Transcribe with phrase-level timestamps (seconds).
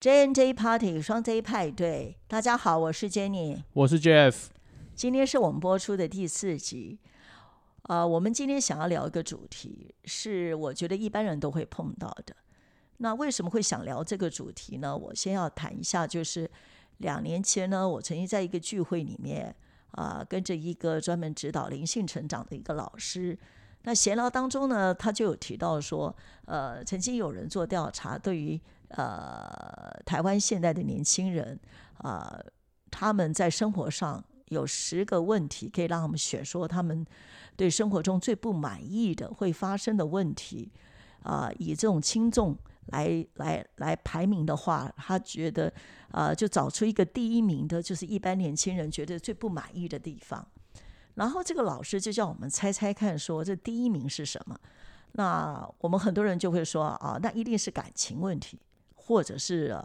[0.00, 4.46] J N J Party 双 J 派对，大家好，我是 Jenny，我是 Jeff。
[4.94, 6.98] 今天是我们播出的第四集。
[7.82, 12.34] 呃，我们今天想要聊一个主题，是我觉得一般人都会碰到的。
[12.96, 14.96] 那为什么会想聊这个主题呢？
[14.96, 16.50] 我先要谈一下，就是
[16.96, 19.54] 两年前呢，我曾经在一个聚会里面
[19.90, 23.38] 啊，跟着一个专门指导灵性成长的一个老师。
[23.82, 28.58] 那闲聊当中呢，他就有提到说，呃，曾经有人做调查，对于
[28.90, 31.58] 呃台湾现在的年轻人
[31.98, 32.40] 啊，
[32.90, 37.06] 他们在生活上有十个问题，可以让他们选说他们
[37.56, 40.72] 对生活中最不满意的会发生的问题
[41.22, 45.72] 啊，以这种轻重来来来排名的话，他觉得
[46.10, 50.46] 啊，就找出一个第一名的，就是一般年轻人觉得最不满意的地方。
[51.14, 54.58] 然后这个老师就叫我们猜猜看，说这第一名是什么？
[55.12, 58.58] 那我们很多人就会说啊，那一定是感情问题，
[59.10, 59.76] 或者是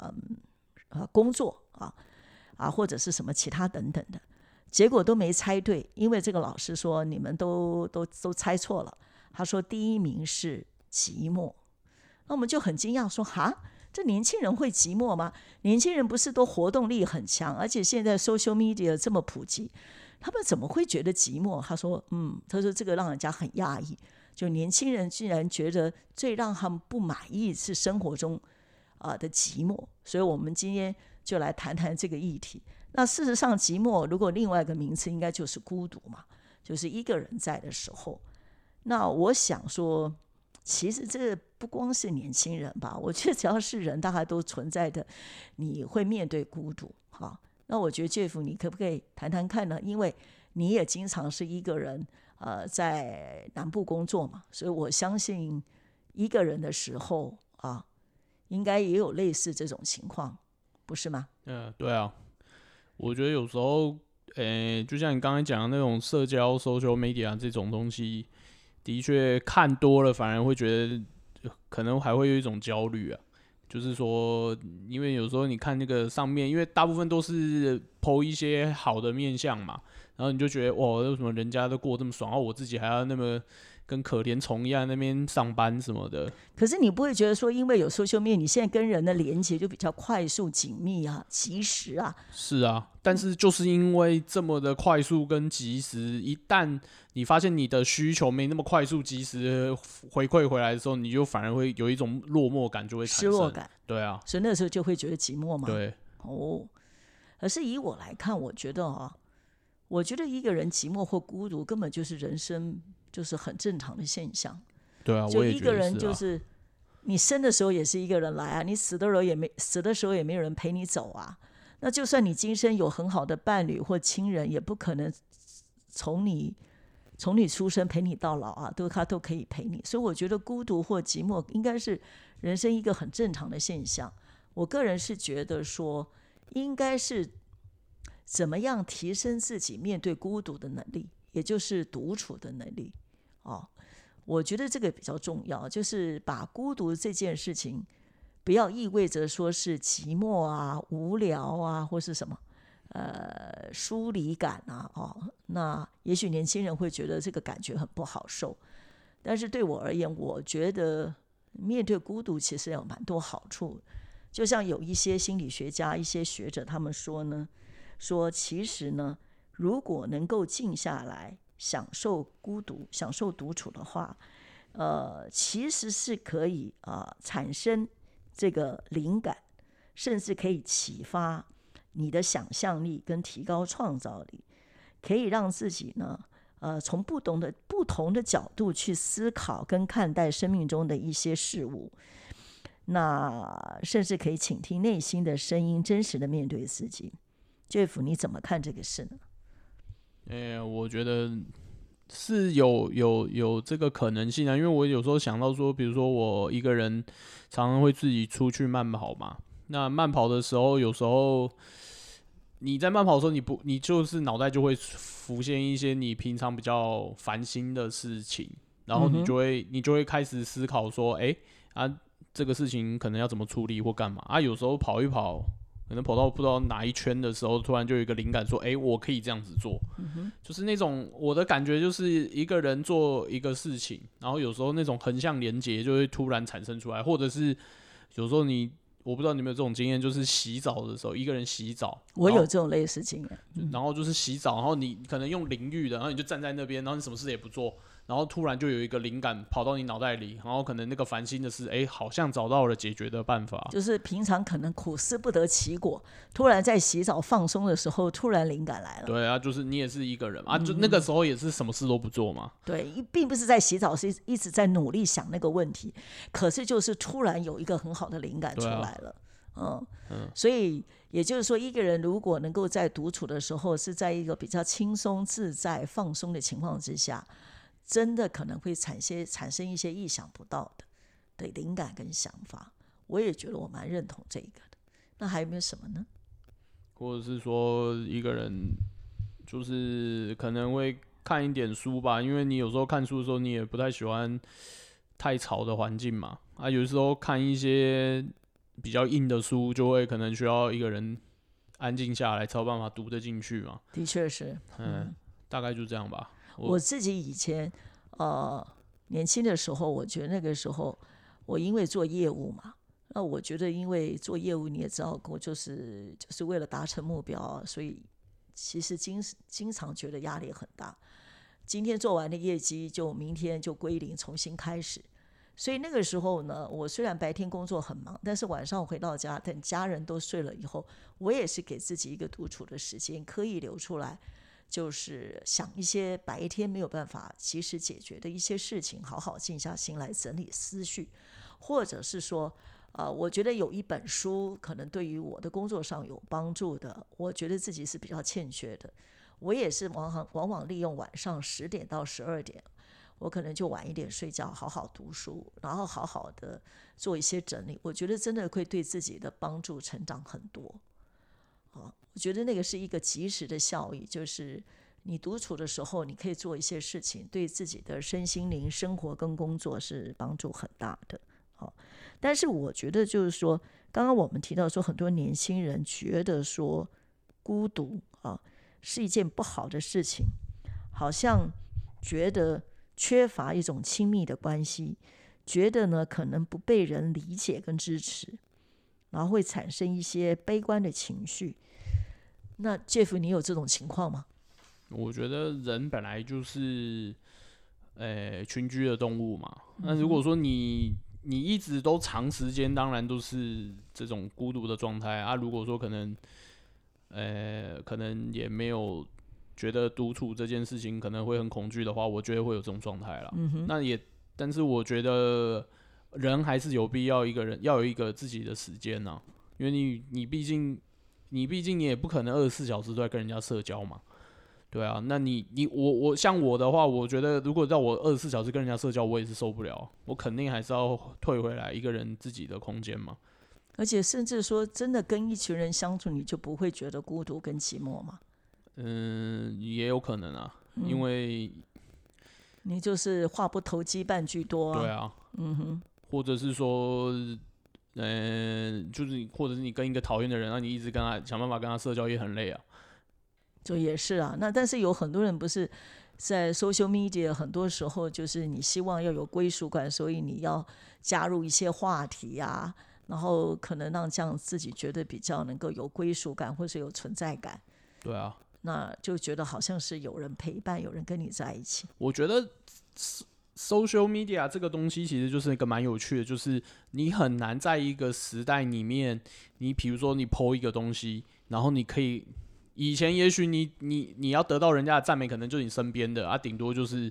[0.89, 1.91] 呃工作啊
[2.57, 4.21] 啊，或者是什么其他等等的。
[4.69, 8.97] 结果都没猜对，因为这个老师说你们都都都猜错了。
[9.33, 11.51] 他说第一名是寂寞，
[12.27, 15.33] 那我们就很惊讶，说哈，这年轻人会寂寞吗？
[15.63, 19.71] 年轻人不是都活动力很强，而且现在 social media 这么普及。
[20.19, 21.59] 他们怎么会觉得寂寞？
[21.63, 23.97] 他说：“嗯，他说这个让人家很讶异。
[24.35, 28.39] 就年轻人竟然觉得最让他们不满意是生活中
[29.05, 29.77] 啊的寂寞。
[30.03, 32.61] 所以，我们今天就来谈谈这个议题。
[32.93, 36.25] 那事实上，寂寞如果另外一个名词，应该就是孤独嘛，
[36.63, 38.19] 就是一个人在的时候。
[38.83, 40.13] 那我想说，
[40.63, 45.05] 其实这不光是年轻人吧，我觉得只要是人，大概都存在的，
[45.57, 49.81] 你会面对孤独，哈。”那我觉得 Jeff，你可不可以谈谈看呢？
[49.81, 50.13] 因为
[50.53, 52.05] 你也经常是一个人，
[52.37, 55.61] 呃，在南部工作嘛，所以我相信
[56.13, 57.83] 一个人的时候啊，
[58.49, 60.37] 应该也有类似这种情况，
[60.85, 61.27] 不是吗？
[61.45, 62.13] 嗯，对啊。
[62.97, 63.97] 我觉得有时候，
[64.35, 68.25] 诶，就像你刚才讲的那种社交 social media 这种东西，
[68.83, 73.19] 的确看多了，反而会觉得可能还会有一种焦虑啊。
[73.67, 74.55] 就是说，
[74.87, 79.81] 因为有时候你看那个上面，因为大部分都是剖一些好的面相嘛，
[80.15, 83.41] 然后你就觉得哇，为什么人家都过这么爽，然后我自己还要那么。
[83.87, 92.15] 跟可怜虫一样那边上班什么的，可是你不会觉得说，因为有 social media，你现在跟人的连接就比较快速、紧密啊、及时啊。
[92.31, 96.79] 是啊，但是就是因为这么的快速跟及时，一旦
[97.13, 99.71] 你发现你的需求没那么快速、及时
[100.11, 103.69] 回馈回来的时候，你就反而会有一种落寞感，就会失落感。
[103.85, 105.67] 对啊，所以那时候就会觉得寂寞嘛。
[105.67, 106.67] 对，哦，
[107.39, 109.15] 可是以我来看，我觉得啊，
[109.87, 112.81] 我觉得一个人寂寞或孤独，根本就是人生。
[113.15, 114.61] 就是很正常的现象，
[115.05, 116.41] 对啊，就一个人就是
[117.03, 121.39] 你生的时候也是一个人来啊，你死的时候也没死的时候也没有人陪你走啊。
[121.79, 125.09] 那就算你今生有很好的伴侣或亲人，也不可能
[125.87, 126.53] 从你
[127.17, 129.81] 从你出生陪你到老啊，都他都可以陪你。
[129.85, 132.01] 所以我觉得孤独或寂寞应该是
[132.41, 134.11] 人生一个很正常的现象。
[134.55, 136.11] 我个人是觉得说，
[136.51, 137.31] 应该是
[138.25, 142.91] 怎么样提升自己面对孤独的能力，也就是独处的能力。
[143.45, 143.65] 哦，
[144.25, 147.85] 我觉得这个比较重要，就是把孤独这件事情，
[148.43, 152.35] 不要意味着说是寂寞啊、无聊啊，或是什么
[152.89, 154.89] 呃疏离感啊。
[154.95, 158.57] 哦，那也许年轻人会觉得这个感觉很不好受，
[159.21, 161.13] 但是对我而言，我觉得
[161.51, 163.79] 面对孤独其实有蛮多好处。
[164.31, 167.47] 就像有一些心理学家、一些学者他们说呢，
[167.99, 169.17] 说其实呢，
[169.51, 171.37] 如果能够静下来。
[171.57, 174.17] 享受孤独、享受独处的话，
[174.73, 177.87] 呃，其实是可以啊，产生
[178.33, 179.37] 这个灵感，
[179.93, 181.45] 甚至可以启发
[181.93, 184.43] 你的想象力跟提高创造力，
[185.01, 186.19] 可以让自己呢，
[186.59, 191.91] 呃，从不同的不同的角度去思考跟看待生命中的一些事物，
[192.85, 197.13] 那甚至可以倾听内心的声音，真实的面对自己。
[197.69, 199.17] Jeff，你怎么看这个事呢？
[200.29, 201.31] 哎，我觉得
[202.09, 207.03] 是有有有这个可能性啊，因为我有时候想到说，比如说我一个人
[207.49, 209.37] 常常会自己出去慢跑嘛，
[209.67, 211.51] 那慢跑的时候，有时候
[212.59, 218.49] 你在慢跑的时候，你不你就是脑袋就会浮现一些你平常比较烦心的事情，
[218.85, 221.35] 然后你就会你就会开始思考说，哎
[221.73, 221.99] 啊，
[222.33, 224.41] 这个事情可能要怎么处理或干嘛啊？
[224.41, 225.43] 有时候跑一跑。
[225.87, 229.79] 可能跑到不知道哪一圈的时候，突然就有一个灵感，说：“哎，我可以这样子做。”
[230.41, 237.55] 就是那种我的感觉，就是一个人做一个事情，然后有时候那种横向连接就会突然产生出来，或者是
[238.15, 238.71] 有时候你
[239.03, 243.69] 我不知道你有没有这种经验，就是洗澡的时候，一个人洗澡，我有这种类似经验。
[243.71, 247.71] 然后就是洗澡，然后你可能用淋浴的，然后你就站在那边，然后你什么事也不做，
[248.07, 253.67] 然后突然就有一个灵感跑到你脑袋里，然后可能那个烦心的事，哎，好像找到了解决的办法。
[253.71, 256.03] 就是平常可能苦思不得其果，
[256.33, 259.05] 突然在洗澡放松的时候，突然灵感来了。
[259.07, 262.51] 对啊，就是你也是一个人嘛，啊，就那个时候也是什么事都不做嘛。
[262.63, 265.93] 对，一并不是在洗澡，是一一直在努力想那个问题，
[266.31, 269.15] 可是就是突然有一个很好的灵感出来了。
[269.57, 269.85] 嗯
[270.35, 277.25] 所以也就是说，一个人如果能够在独处的时候，是在一个比较轻松自在、放松的情况之下，
[277.85, 280.85] 真的可能会产些产生一些意想不到的
[281.37, 282.71] 对灵感跟想法。
[283.07, 284.77] 我也觉得我蛮认同这个的。
[285.19, 286.05] 那还有没有什么呢？
[286.95, 288.75] 或者是说一个人
[289.45, 294.39] 就是可能会看一点书吧，因为你有时候看书的时候，你也不太喜欢
[295.17, 296.39] 太吵的环境嘛。
[296.55, 298.25] 啊，有时候看一些
[298.81, 301.17] 比较硬的书，就会可能需要一个人
[301.77, 303.81] 安静下来才有办法读得进去嘛。
[303.93, 305.13] 的确是，嗯，
[305.49, 306.31] 大概就这样吧。
[306.57, 307.71] 我自己以前
[308.11, 308.65] 呃
[309.07, 310.97] 年轻的时候，我觉得那个时候
[311.45, 312.73] 我因为做业务嘛，
[313.09, 318.01] 那我觉得因为做业务你也知道，我就是就是为了达成目标，所以
[318.53, 320.97] 其实经经常觉得压力很大。
[321.65, 325.03] 今天做完的业绩，就明天就归零，重新开始。
[325.57, 330.85] 所以那个时候呢，我虽然白天工作很忙，但是晚上回到家，等家人都睡了以后，
[331.17, 334.19] 我也是给自己一个独处的时间，刻意留出来，
[334.69, 341.09] 就是想一些白天没有办法及时解决的一些事情，好好静下心来整理思绪，
[341.59, 342.51] 或者是说，
[342.93, 348.91] 呃，我觉得有一本书可能对于我的工作上有帮助的，我觉得自己是比较欠缺的。
[349.39, 352.63] 我也是往往往往利用晚上十点到十二点，
[353.19, 356.61] 我可能就晚一点睡觉，好好读书，然后好好的
[356.97, 357.79] 做一些整理。
[357.83, 360.73] 我觉得真的会对自己的帮助成长很多。
[361.75, 364.61] 啊，我觉得那个是一个及时的效益，就是
[365.03, 371.19] 你独处的时候，你可以做一些事情，对自己的身心灵、生活跟工作是帮助很大的。
[371.55, 371.73] 好，
[372.19, 373.61] 但是我觉得就是说，
[373.91, 376.89] 刚刚我们提到说，很多年轻人觉得说
[377.43, 378.41] 孤独啊
[378.81, 380.25] 是一件不好的事情，
[380.91, 381.51] 好像
[382.01, 382.63] 觉得
[382.95, 384.97] 缺乏一种亲密的关系，
[385.45, 388.33] 觉得呢可能不被人理解跟支持，
[389.15, 391.55] 然后会产生一些悲观的情绪。
[392.57, 394.25] 那 Jeff，你有这种情况吗？
[394.89, 397.15] 我觉得人本来就是，
[397.95, 399.49] 呃、群居的动物嘛。
[399.77, 405.33] 那如果说你你一直都长时间，当然都是这种孤独的状态啊。
[405.35, 406.15] 如果说可能，
[407.09, 409.05] 呃，可能也没有
[409.55, 413.33] 觉得独处这件事情可能会很恐惧的话，我觉得会有这种状态了。
[413.37, 413.97] 嗯哼，那也，
[414.35, 415.65] 但是我觉得
[416.15, 419.21] 人还是有必要一个人要有一个自己的时间呢、
[419.57, 420.79] 因为你你毕竟
[421.29, 423.99] 你毕竟你也不可能二十四小时都在跟人家社交嘛，
[424.69, 433.17] 对啊，那你你我我像我的话，我觉得如果让我二十四小时跟人家社交，我也是受不了，我肯定还是要退回来一个人自己的空间嘛。
[433.77, 438.19] 而且甚至说，真的跟一群人相处，你就不会觉得孤独跟寂寞嘛？
[438.77, 441.51] 嗯，也有可能啊，因为
[442.63, 444.79] 你就是话不投机半句多啊。
[444.79, 445.81] 对啊，嗯哼，
[446.15, 447.11] 或者是说，
[447.95, 452.61] 呃，就是你或者是你跟一个讨厌的人，那你一直跟他想办法跟他社交，也很累啊。
[453.65, 454.33] 就也是啊。
[454.39, 455.69] 那但是有很多人不是
[456.15, 460.65] 在 social media，很多时候就是你希望要有归属感，所以你要
[461.01, 462.73] 加入一些话题啊，
[463.07, 467.59] 然后可能让这样自己觉得比较能够有归属感，或是有存在感，
[467.99, 471.85] 对啊，那就觉得好像是有人陪伴，有人跟你在一起。
[471.97, 472.49] 我觉得
[473.55, 479.19] social media 这个东西其实就是一个蛮有趣的，就是你很难在一个时代里面，
[479.59, 482.25] 你比如说你 PO 一个东西，然后你可以。
[482.77, 487.09] 以前也许你你你要得到人家的赞美，可能就是你身边的啊，顶多就是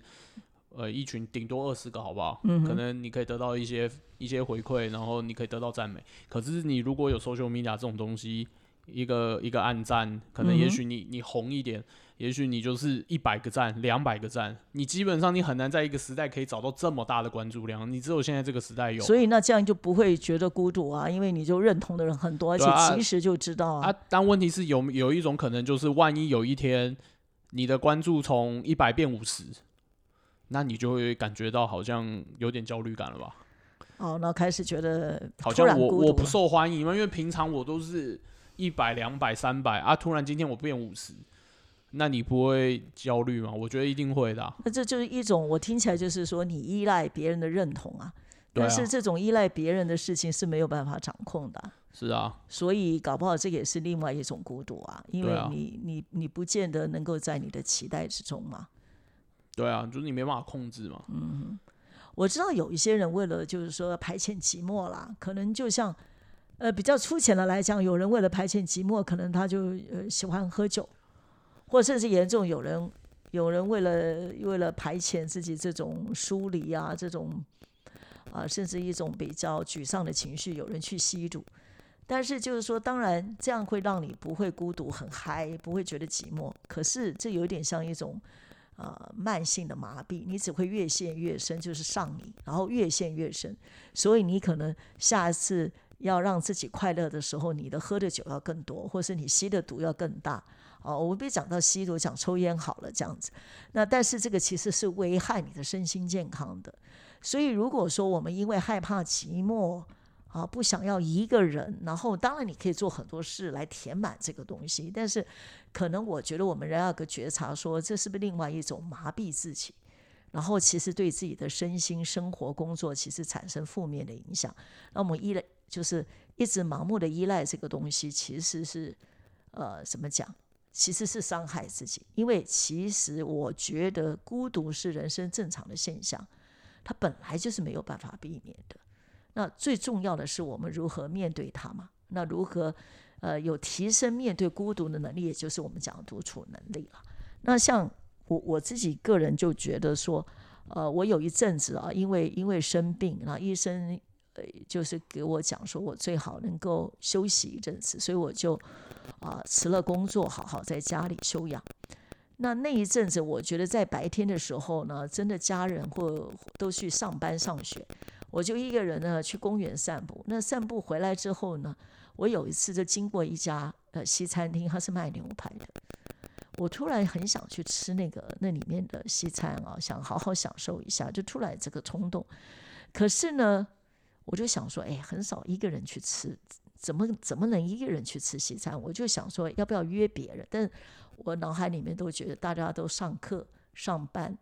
[0.68, 2.38] 呃一群顶多二十个，好不好？
[2.44, 6.04] 嗯可能你可以得到一些一些回馈，然后你可以得到赞美。
[6.28, 8.46] 可是你如果有 social media 这种东西，
[8.84, 11.82] 一个一个暗赞，可能也许你你红一点，
[12.18, 19.02] 也许你就是一百个赞、两百个赞，你基本上你很难在一个时代可以找到这么大的关注量，你只有现在这个时代有。
[19.02, 23.90] 所以那这样就不会觉得孤独啊，因为你就认同的人很多，而且其实就知道啊。
[23.90, 26.97] 啊，但问题是有有一种可能，就是万一有一天
[27.50, 29.44] 你的关注从一百变五十，
[30.49, 33.35] 那你就会感觉到好像有点焦虑感了吧？
[33.99, 38.21] 哦，那开始觉得好像我我不受欢迎嘛，因为平常我都是
[38.56, 41.12] 一百、两百、三百啊，突然今天我变五十，
[41.96, 43.52] 那你不会焦虑吗？
[43.52, 48.12] 我觉得一定会的啊、那这就是一种我听起来就是说你依赖别人的认同啊，
[48.52, 58.68] 但是这种依赖别人的事情是没有办法掌控的，是啊，所以搞不好这个也是另外一种孤独啊，因为你、你你不见得能够在你的期待之中嘛。
[59.54, 61.02] 对啊，就是你没办法控制嘛。
[61.08, 61.58] 嗯
[62.16, 65.94] 我知道有一些人为了就是说排遣寂寞啦，可能就像
[66.58, 70.88] 呃比较粗浅的来讲，有人为了排遣寂寞，可能他就呃喜欢喝酒，
[71.75, 72.88] 或甚至严重有人
[73.33, 77.45] 有人为了为了排遣自己这种疏离啊，这种
[78.31, 81.45] 啊、甚至一种比较沮丧的情绪，有人去吸毒。
[82.07, 86.52] 但是就是说，当然这样会让你不会孤独，很嗨，不会觉得寂寞。
[86.69, 88.21] 可是这有点像一种
[88.76, 93.57] 呃慢性的麻痹，你只会越陷越深，就是上瘾，然后越陷越深。
[93.95, 100.40] 所以你可能下一次要让自己快乐的时候，你的喝的酒要更多，或是你吸的毒要更大。
[100.84, 103.30] 哦，我们别讲到吸毒，讲抽烟好了，这样子。
[103.72, 106.72] 那但是这个其实是危害你的身心健康的。
[107.22, 109.82] 所以如果说我们因为害怕寂寞
[110.28, 115.26] 啊，不想要一个人，然后当然你可以做很多事来填满这个东西，但是
[115.72, 119.72] 可能我觉得我们人要有个觉察说这是不是另外一种麻痹自己，
[120.32, 124.54] 然后其实对自己的身心、生活、工作其实产生负面的影响。
[124.92, 126.04] 那我们依赖就是
[126.36, 128.94] 一直盲目的依赖这个东西，其实是
[129.52, 130.28] 呃怎么讲？
[130.76, 136.26] 其实是伤害自己，因为其实我觉得孤独是人生正常的现象，
[136.83, 138.76] 它本来就是没有办法避免的。
[139.35, 141.90] 那最重要的是我们如何面对它嘛？
[142.09, 142.75] 那如何
[143.21, 147.00] 呃有提升面对孤独的能力，也就是我们讲的独处能力了。
[147.43, 147.88] 那像
[148.26, 150.26] 我我自己个人就觉得说，
[150.71, 153.99] 呃，我有一阵子啊，因为因为生病，然后医生
[154.34, 158.58] 呃就是给我讲说我最好能够休息一阵子，所以我就
[159.20, 161.62] 啊、辞了工作，好好在家里休养。
[162.38, 167.86] 那那一阵子，我觉得在白天的时候呢，真的家人或都去上班上学，
[168.30, 170.24] 我就一个人呢去公园散步。
[170.26, 171.74] 那散步回来之后呢，
[172.16, 175.64] 我有一次就经过一家呃西餐厅，它是卖牛排的。
[176.58, 182.24] 我突然很想去吃那个那里面的西餐啊，想好好享受一下，就突然这个冲动。
[182.92, 183.66] 可是呢，
[184.25, 186.37] 我就想说，哎，很少一个人去吃，
[186.76, 188.81] 怎么怎么能一个人去吃西餐？
[188.81, 190.47] 我就想说，要不要约别人？
[190.50, 190.71] 但
[191.16, 194.37] 我脑海里面都觉得大家都上课上班，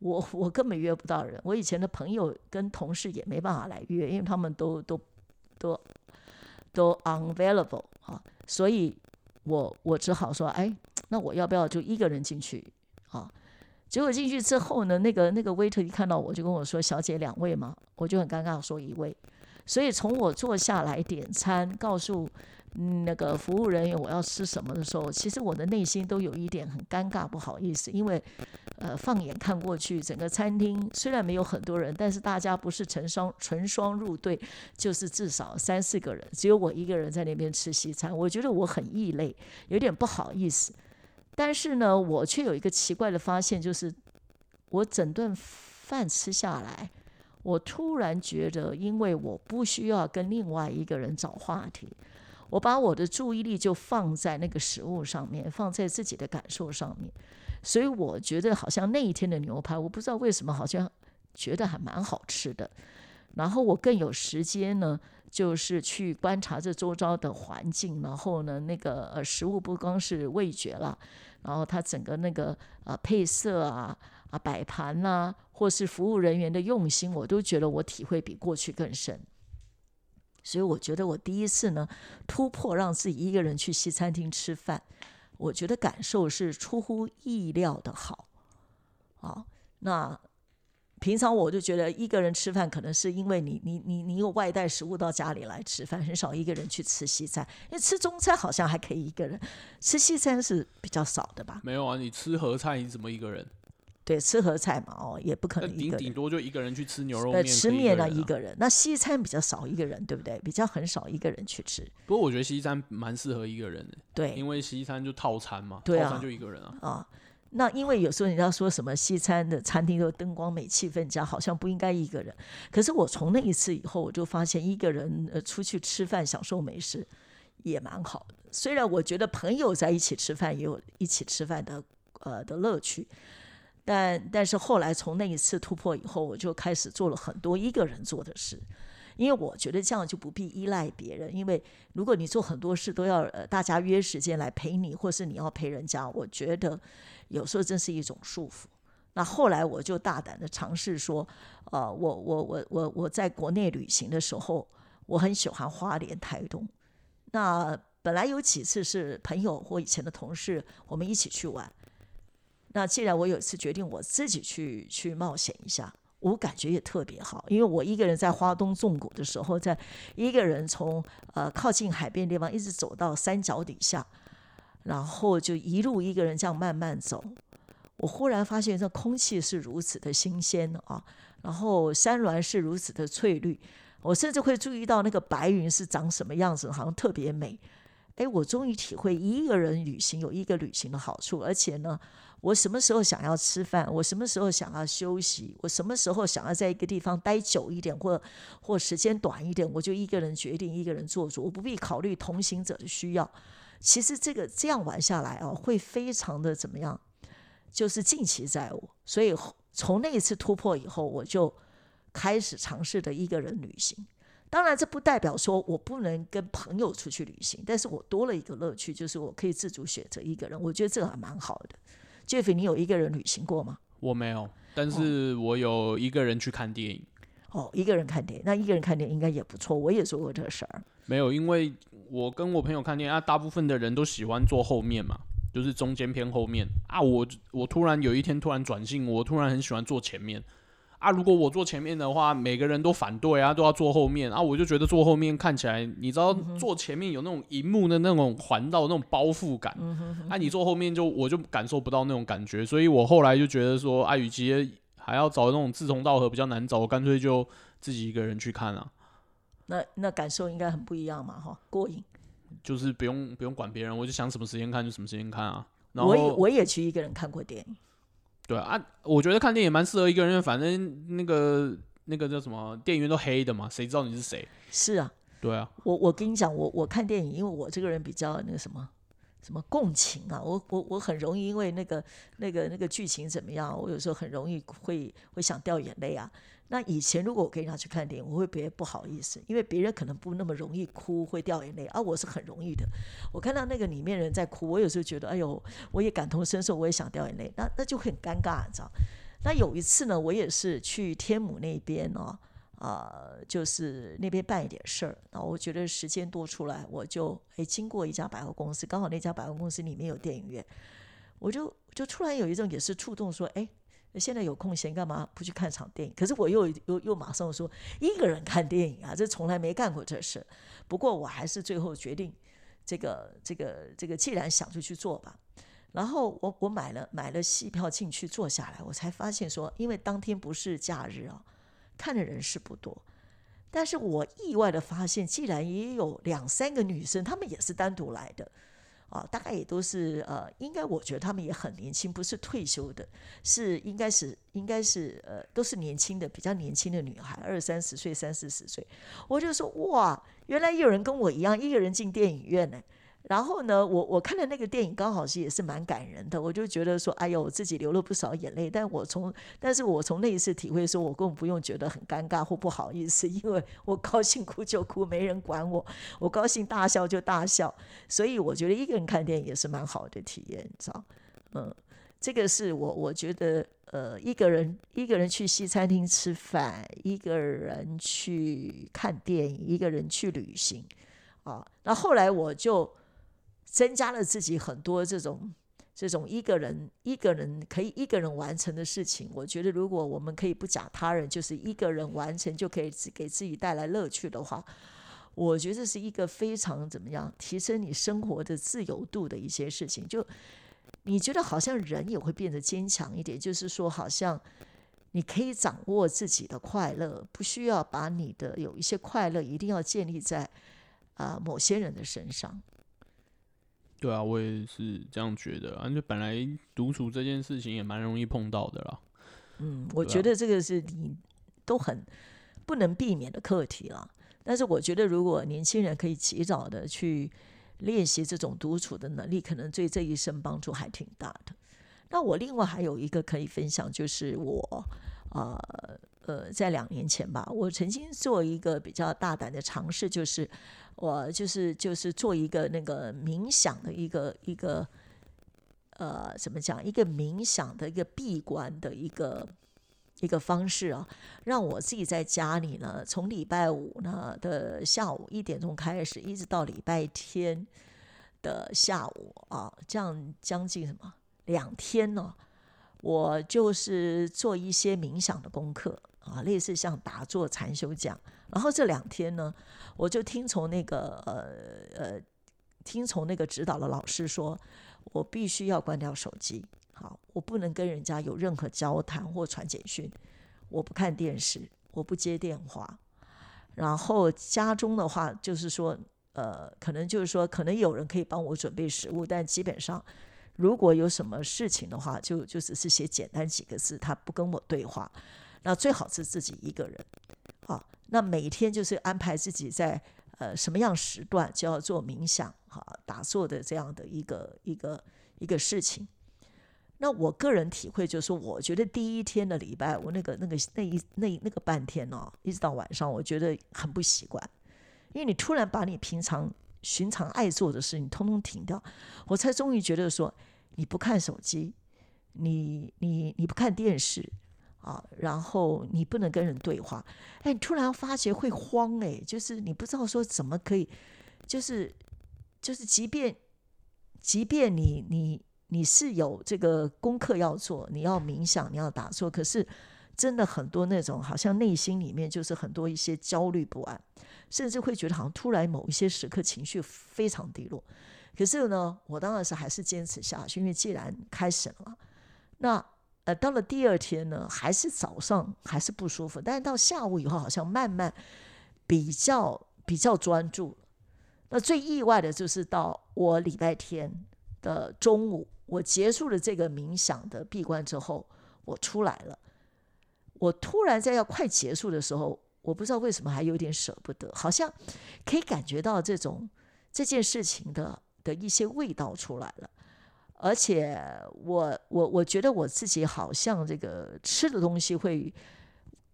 [0.00, 1.40] 我我根本约不到人。
[1.44, 5.00] 我以前的朋友跟同事也没办法来约，因为他们都都
[5.58, 5.80] 都
[6.72, 8.96] 都 unavailable 啊，所以
[9.44, 10.74] 我我只好说，哎，
[11.08, 12.64] 那我要不要就一个人进去
[13.10, 13.30] 啊？
[13.92, 19.14] 结果进去之后呢，那个那个 waiter 一看到我就跟我说：“小姐，两位吗？”我就很尴尬，说一位。
[19.66, 22.26] 所以从我坐下来点餐，告诉
[22.76, 28.22] 嗯那个服务人员我要吃什么的时候，其实我的内心都有一点很尴尬，不好意思，因为
[28.78, 34.40] 呃放眼看过去，整个餐厅虽然没有很多人，但是大家不是成双成双入对，
[34.74, 39.36] 就是至少三四个人，只有我一个人在那边吃西餐，我觉得我很异类，
[39.68, 40.72] 有点不好意思。
[41.34, 43.92] 但是呢，我却有一个奇怪的发现，就是
[44.70, 46.90] 我整顿饭吃下来，
[47.42, 51.88] 我突然觉得，因为我不需要跟另外一个人找话题，
[52.50, 57.10] 我把我的注意力就放在那个食物上面，放在自己的感受上面，
[57.62, 60.90] 所以我觉得好像那一天的牛排，我不知道为什么，好像
[61.34, 62.70] 觉得还蛮好吃的。
[63.34, 65.00] 然后我更有时间呢，
[65.32, 70.96] 就是去观察这周遭的环境，然后呢，那个呃食物不光是味觉了，
[71.40, 73.96] 然后它整个那个呃配色啊
[74.28, 79.18] 啊摆盘呐、或是服务人员的用心，我都觉得我体会比过去更深。
[80.44, 81.88] 所以我觉得我第一次呢
[82.26, 84.82] 突破让自己一个人去西餐厅吃饭，
[85.38, 88.28] 我觉得感受是出乎意料的好。
[89.16, 89.46] 好，
[89.78, 90.20] 那
[91.02, 97.44] 平常我就觉得一个人吃饭，可能是因为你你你你有外带食物到家里来吃饭，很少一个人去吃西餐。
[97.64, 99.38] 因为吃中餐好像还可以一个人，
[99.80, 101.60] 吃西餐是比较少的吧？
[101.64, 103.44] 没有啊，你吃合菜你怎么一个人？
[104.04, 106.14] 对，吃合菜嘛，哦，也不可能一个人。
[106.14, 108.54] 多就一个人去吃牛肉呃，面，吃面啊，一个人。
[108.58, 110.38] 那西餐比较少一个人，对不对？
[110.44, 111.84] 比较很少一个人去吃。
[112.06, 116.76] 不过我觉得西餐蛮适合一个人的，对，因为西餐就套餐嘛，对啊套餐就一个人啊。
[116.80, 117.08] 啊，
[117.54, 122.34] 那因为有时候人家说什么西餐的餐厅都灯光美、气氛佳，好像不应该一个人。
[122.70, 127.06] 可是我从那一次以后，我就发现一个人出去吃饭享受美食
[127.62, 128.34] 也蛮好的。
[128.50, 131.82] 虽然我觉得朋友在一起吃饭也有一起吃饭的
[132.20, 133.06] 呃的乐趣，
[133.84, 138.58] 但但是后来从那一次突破以后，我就开始做了很多一个人做的事。
[139.16, 146.78] 因为我觉得这样就不必依赖别人，因为如果你做很多事都要呃大家约时间来陪你，或是你要陪人家，我觉得
[147.28, 148.64] 有时候真是一种束缚。
[149.14, 151.26] 那后来我就大胆的尝试说，
[151.70, 154.66] 呃，我我我我我在国内旅行的时候，
[155.06, 156.66] 我很喜欢花莲、台东。
[157.32, 161.70] 那本来有几次是朋友或以前的同事，我们一起去玩。
[162.68, 165.92] 那既然我有一次决定我自己去去冒险一下，
[166.22, 169.76] 我感觉也特别好，因为我一个人在花东纵谷的时候，在
[170.14, 171.02] 一个人从
[171.34, 174.06] 呃靠近海边地方一直走到山脚底下，
[174.84, 177.22] 然后就一路一个人这样慢慢走。
[177.96, 181.02] 我忽然发现这空气是如此的新鲜啊，
[181.42, 183.58] 然后山峦是如此的翠绿，
[184.00, 187.58] 我甚至会注意到那个白云是长什么样子，好像特别美。
[188.16, 191.98] 哎，我终于体会一个人旅行有一个旅行的好处，而且呢。
[192.42, 193.86] 我什么时候想要吃饭？
[193.88, 195.56] 我什么时候想要休息？
[195.60, 198.20] 我什么时候想要在一个地方待久一点，或
[198.60, 203.30] 或时间短一点，我就一个人决定，一个人做主，我不必考虑同行者的需要。
[203.78, 207.00] 其实这个这样玩下来哦，会非常的怎么样？
[207.70, 208.90] 就是尽其在我。
[209.04, 209.32] 所以
[209.72, 211.54] 从那一次突破以后，我就
[212.12, 214.04] 开始尝试的一个人旅行。
[214.52, 220.60] 当然，这不代表说我不能跟朋友出去旅行，但是我多了一个乐趣，就是我可以自主选择一个人。
[220.60, 221.78] 我觉得这个还蛮好的。
[222.28, 223.78] Jeff，你有一个人旅行过吗？
[223.98, 227.02] 我没有，但是我有一个人去看电影。
[227.52, 229.74] 哦，一个人看电影，那一个人看电影应该也不错。
[229.74, 230.82] 我也做过这个事儿。
[231.06, 231.72] 没有，因为
[232.10, 235.18] 我跟我朋友看电影，啊，大部分的人都喜欢坐后面嘛，
[235.54, 237.00] 就是中间偏后面啊。
[237.00, 240.44] 我我突然有一天突然转性，我突然很喜欢坐前面。
[241.02, 244.40] 啊，如果我坐前面的话，每个人都反对啊，都要坐后面啊。
[244.40, 249.76] 我就觉得坐后面看起来，你知道，坐前面有那种荧幕的那种环绕那种包覆感。
[250.30, 252.64] 啊，你坐后面就我就感受不到那种感觉。
[252.64, 257.44] 所以我后来就觉得说，啊，与其还要找那种志同道合比较难找，我干脆就
[257.80, 258.86] 自己一个人去看啊。
[259.66, 262.02] 那那感受应该很不一样嘛，哈，过瘾。
[262.62, 265.66] 就是不用不用管别人，我就想什么时间看就什么时间看啊。
[265.92, 267.76] 然后我也我也去一个人看过电影。
[268.46, 274.46] 对啊，我觉得看电影蛮适合一个人，反正那个那个叫什么，电影院都黑的嘛，谁知道你是谁？
[274.70, 275.70] 是啊，对啊。
[275.84, 278.88] 我我跟你讲，我我看电影，因为我这个人比较那个什么
[279.42, 282.02] 什么共情啊，我我我很容易因为那个
[282.36, 286.30] 那个那个剧情怎么样，我有时候很容易会会想掉眼泪啊。
[286.68, 292.86] 那以前如果我跟人家去看电影，我会别不好意思，因为别人可能不那么容易哭，会掉眼泪，而我是很容易的。
[293.30, 298.90] 我看到那个里面人在哭，我有时候觉得，哎呦，我也感同身受，我也想掉眼泪，那那就很尴尬，你知道？
[299.44, 302.38] 那有一次呢，我也是去天母那边哦，
[302.82, 310.66] 啊，就是那边办一点事儿，然后我觉得时间多出来，我就哎经过一家百货公司，刚好那家百货公司里面有电影院，
[311.38, 313.68] 我就就突然有一种也是触动，说，哎。
[314.20, 316.14] 现在有空闲干嘛不去看场电影？
[316.14, 320.46] 可是我又又又马上说一个人看电影啊，这从来没干过这事。
[320.86, 322.30] 不过我还是最后决定，
[322.84, 325.40] 这个这个这个，既然想就去做吧。
[325.92, 331.42] 然后我我买了买了戏票进去坐下来，我才发现说，因为当天不是假日啊，
[332.02, 332.92] 看的人是不多。
[333.70, 338.50] 但是我意外的发现，既然也有两三个女生，她们也是单独来的。
[339.08, 343.06] 啊，大概也都是呃，应该我觉得她们也很年轻，不是退休的，
[343.44, 348.86] 是应该是应该是呃，都是年轻的，比较年轻的女孩，二三十岁、三四十岁。
[349.28, 352.82] 我就说哇，原来也有人跟我一样，一个人进电影院呢。
[353.28, 358.68] 然后呢，我我看的那个电影刚好是也是蛮感人的，我就觉得说，哎呦，我自己流了不少眼泪。
[358.68, 365.84] 但我从，但是我从那一次体会说，我根本不用觉得很尴尬或不好意思，因为我高兴哭就哭，没人管我；
[366.18, 367.72] 我高兴大笑就大笑。
[368.08, 371.04] 所以我觉得一个人看电影也是蛮好的体验，你知道？
[371.54, 371.72] 嗯，
[372.20, 380.84] 这个是我我觉得，呃，一个人一个人去西餐厅吃饭，一个人去看电影，一个人去旅行，
[381.44, 382.92] 啊，那后来我就。
[383.72, 385.50] 增加了自己很多这种
[385.94, 389.30] 这种一个人一个人可以一个人完成的事情。
[389.32, 394.62] 我觉得，如果我们可以不讲他人，就是一个人完成就可以给自己带来乐趣的话，
[395.34, 400.06] 我觉得这是一个非常怎么样提升你生活的自由度的一些事情。
[400.06, 400.24] 就
[401.04, 404.38] 你觉得好像人也会变得坚强一点，就是说，好像
[405.12, 410.46] 你可以掌握自己的快乐，不需要把你的有一些快乐一定要建立在
[411.14, 412.60] 啊某些人的身上。
[414.02, 415.76] 对啊，我也是这样觉得。
[415.76, 415.88] 啊。
[415.88, 416.36] 就本来
[416.74, 418.98] 独处这件事情也蛮容易碰到的啦。
[419.58, 421.16] 嗯，我觉得这个是你
[421.64, 422.04] 都很
[422.66, 424.10] 不能避免的课题啦。
[424.42, 427.30] 但是我觉得，如果年轻人可以及早的去
[427.78, 431.54] 练习这种独处的能力，可能对这一生帮助还挺大的。
[432.10, 434.84] 那我另外还有一个可以分享，就是我
[435.28, 435.56] 啊
[436.26, 440.48] 呃，在两年前吧，我曾经做一个比较大胆的尝试，就是。
[440.96, 444.86] 我就是就是做一个那个冥想的一个一个
[445.92, 446.84] 呃，怎么讲？
[446.84, 449.48] 一个冥想的一个闭关的一个
[450.20, 451.08] 一个方式啊，
[451.44, 457.66] 让我自己在家里呢，从礼拜五呢的下午一点钟开始，一直到礼拜天
[458.42, 461.14] 的下午啊，这样将近什么
[461.46, 462.34] 两天呢？
[463.00, 468.20] 我就是做一些冥想的功课啊，类似像打坐、禅修这样。
[468.48, 469.54] 然后这两天呢，
[469.96, 472.20] 我就听从那个呃呃，
[472.84, 474.58] 听从那个指导的老师说。
[475.06, 480.08] 我必须要关掉手机，好，我不能跟人家有任何交谈或传简讯，
[480.68, 482.98] 我不看电视，我不接电话。
[483.74, 485.98] 然后家中的话，就是说，
[486.34, 490.02] 呃，可能就是说，可能有人可以帮我准备食物，但基本上，
[490.54, 495.10] 如果有什么事情的话，就就只是写简单几个字，他不跟我对话。
[495.62, 497.04] 那最好是自己一个人，
[497.66, 500.00] 啊，那每天就是安排自己在。
[500.38, 505.00] 呃，什么样时段就要做冥想、哈打坐的这样的一个一个
[505.38, 506.08] 一个事情。
[506.98, 514.42] 那我个人体会就是，我觉得第一天的礼拜，我那个那个那一那那个半天呢，一直到晚上，我觉得很不习惯，
[515.12, 518.82] 因为你突然把你平常寻常爱做的事情通通停掉，
[519.26, 520.34] 我才终于觉得说，
[520.74, 521.72] 你不看手机，
[522.32, 524.28] 你你你不看电视。
[524.82, 527.04] 啊，然后你不能跟人对话，
[527.42, 530.88] 哎，你突然发觉会慌，哎，就是你不知道说怎么可以，
[531.46, 531.94] 就是
[532.60, 533.34] 就是，即便
[534.20, 539.64] 即便你你你是有这个功课要做，你要冥想，你要打坐，可是
[540.16, 544.00] 真的很多那种好像内心里面就是很多一些焦虑不安，
[544.50, 547.82] 甚至会觉得好像突然某一些时刻情绪非常低落，
[548.36, 551.96] 可是呢，我当然是还是坚持下去，因为既然开始了嘛，
[552.58, 552.84] 那。
[553.24, 558.12] 呃，到了第二天呢，还是早上还是不舒服，但是到下午以后，好像慢慢
[558.86, 560.76] 比较比较专注。
[561.50, 564.24] 那最意外的就是到我礼拜天
[564.60, 568.26] 的中午，我结束了这个冥想的闭关之后，
[568.64, 569.38] 我出来了。
[570.34, 574.72] 我突然在要快结束的时候，我不知道为什么还有点舍不得，好像
[575.24, 576.50] 可以感觉到这种
[576.90, 579.70] 这件事情的的一些味道出来了。
[580.42, 581.00] 而且
[581.44, 585.32] 我我我觉得我自己好像这个吃的东西会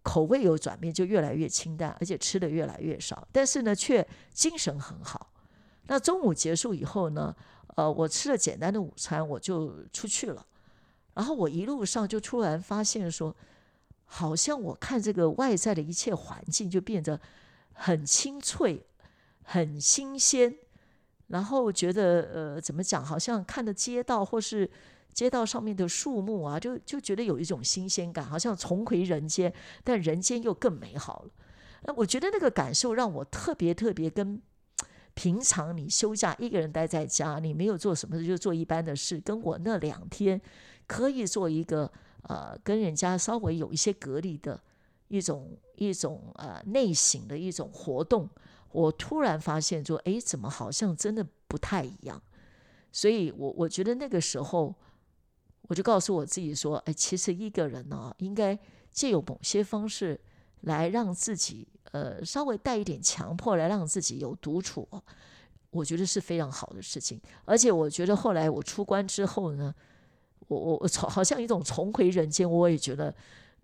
[0.03, 3.27] 口味有转变，就越来越清淡，而且吃的越来越少。
[3.31, 5.33] 但是呢，却精神很好。
[5.87, 7.35] 那中午结束以后呢，
[7.75, 10.45] 呃，我吃了简单的午餐，我就出去了。
[11.15, 13.35] 然后我一路上就突然发现说，
[14.05, 17.19] 好像我看这个外在的一切环境就变得
[17.73, 18.85] 很清脆、
[19.41, 20.55] 很新鲜。
[21.29, 23.03] 然后觉得呃，怎么讲？
[23.03, 24.69] 好像看的街道或是
[25.13, 31.29] 街道上面的树木啊，就就觉得有一种新鲜感，好像重回人间，但人间又更美好了。
[31.83, 34.41] 那我觉得那个感受让我特别特别跟
[35.13, 40.39] 平常你休假一个人待在家，你没有做什么事就做一般的事，跟我那两天
[40.87, 41.91] 可以做一个
[42.23, 44.59] 呃跟人家稍微有一些隔离的
[45.09, 48.27] 一种一种呃内省的一种活动。
[48.71, 52.21] 我突然发现，说，哎，怎么好像真的不太一样？
[52.91, 54.73] 所以，我我觉得那个时候，
[55.63, 58.57] 我就告诉我自己说，哎，其实一个人呢，应该
[58.91, 60.19] 借有某些方式
[60.61, 64.87] 来让自己，呃，稍微带一点强迫，来让自己有独处，
[65.71, 67.19] 我觉得是非常好的事情。
[67.45, 69.73] 而且，我觉得后来我出关之后呢，
[70.47, 73.13] 我我我重好像一种重回人间，我也觉得。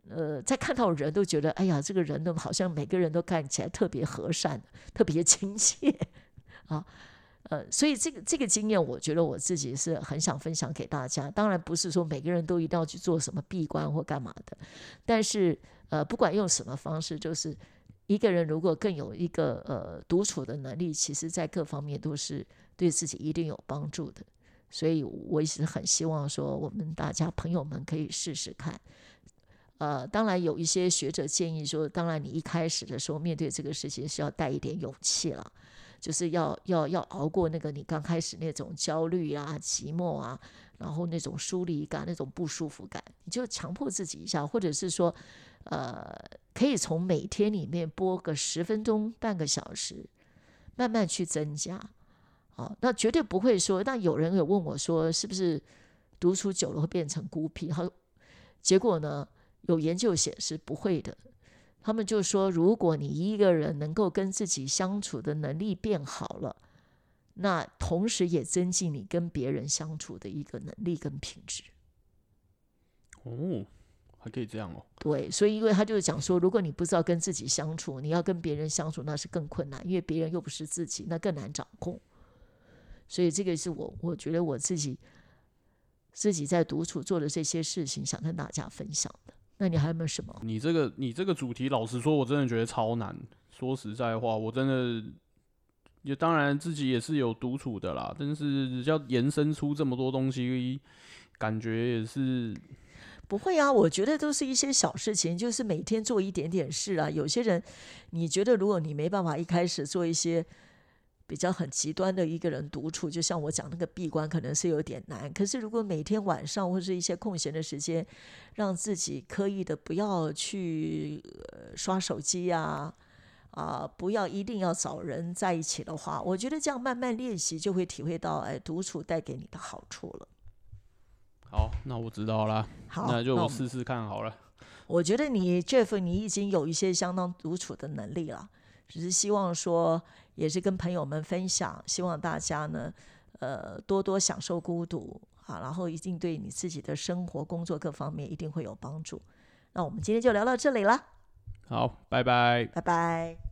[0.10, 4.62] 呃，在看到人都觉得，哎呀，这个人呢，好像每个人都看起来特别和善，
[4.94, 5.96] 特别亲切
[6.68, 6.86] 啊。
[7.50, 11.30] 呃，所以这个这个经验，我觉得我自己是很想分享给大家。
[11.30, 14.58] 当然不是说每个人都一定要去做什么闭关或干嘛的，
[15.06, 15.56] 但是
[15.90, 17.56] 呃，不管用什么方式，就是
[18.08, 24.24] 一个人如果更有一个呃独处的能力，其实在各方面都是对自己一定有帮助的。
[24.72, 28.74] 所以我也是很希望说，我们大家朋友们可以试试看。
[29.78, 35.52] 呃，当然有一些学者建议说，当然你一开始的时候面对这个事情是要带一点勇气了，
[36.00, 40.40] 就是要要要熬过那个你刚开始那种焦虑啊、寂寞啊，
[40.78, 45.14] 然后那种疏离感、那种不舒服感，你就强迫自己一下，或者是说，
[45.66, 46.10] 呃，
[46.54, 50.06] 可以从每天里面播个十分钟、半个小时，
[50.78, 51.78] 慢慢去增加。
[52.52, 53.84] 好，那绝对不会说。
[53.84, 55.62] 那有人有问我说，是不是
[56.18, 57.70] 独处久了会变成孤僻？
[57.70, 57.86] 好，
[58.62, 59.28] 结果呢？
[59.68, 61.18] 有研究显示不会的，
[61.82, 66.56] 他们就说，如果你一个人能够跟自己相处的能力变好了，
[67.36, 71.64] 那同时也增进你跟别人相处的一个能力跟品质。
[73.24, 73.66] 哦，
[74.18, 74.86] 还可以这样哦。
[75.00, 82.00] 对，所以因为他就是讲说，如果你不知道跟自己相处，你要跟别人相处，那是更困难，因为别人又不是自己，那更难掌控。
[83.08, 85.00] 所以这个是我我觉得我自己。
[86.18, 89.34] 自己在独处做的这些事情，想跟大家分享的。
[89.58, 90.36] 那你还有没有什么？
[90.44, 93.16] 你这个你这个主题，老实说，我真的觉得超难。
[93.52, 95.04] 说实在话，我真的
[96.02, 100.80] 也当然自己也是有独处的啦，但是要延伸出这么多东西，
[101.38, 102.54] 感觉也是
[103.28, 103.72] 不会啊。
[103.72, 107.10] 我觉得都是一些小事情，就是每天做一点点事啊。
[107.10, 107.64] 有些人，
[108.10, 110.46] 你觉得如果你没办法一开始做一些。
[111.28, 115.32] 比较很极端的一个人独处，就像我讲那个闭关，可能是有点难。
[115.34, 118.06] 可是如果每天晚上或者一些空闲的时间，
[118.54, 121.24] 让自己刻意的不要去
[121.76, 122.94] 刷手机呀，
[123.52, 130.28] 啊，不要一定要找人在一起的话，我觉得这样慢慢练习，就会体会到哎，独处带给你的好处了。
[131.50, 134.38] 好，那我知道了，好，那就试试看好了。
[134.86, 138.48] 我觉得你 Jeff，你已经有一些相当独处的能力了，
[138.88, 140.00] 只是希望说。
[140.36, 142.94] 也是跟朋友们分享，希望大家呢，
[143.40, 149.22] 呃，多多享受孤独啊，然后一定对你自己的生活、工作各方面一定会有帮助。
[149.74, 151.04] 那我们今天就聊到这里了，
[151.68, 153.45] 好，拜拜，拜拜。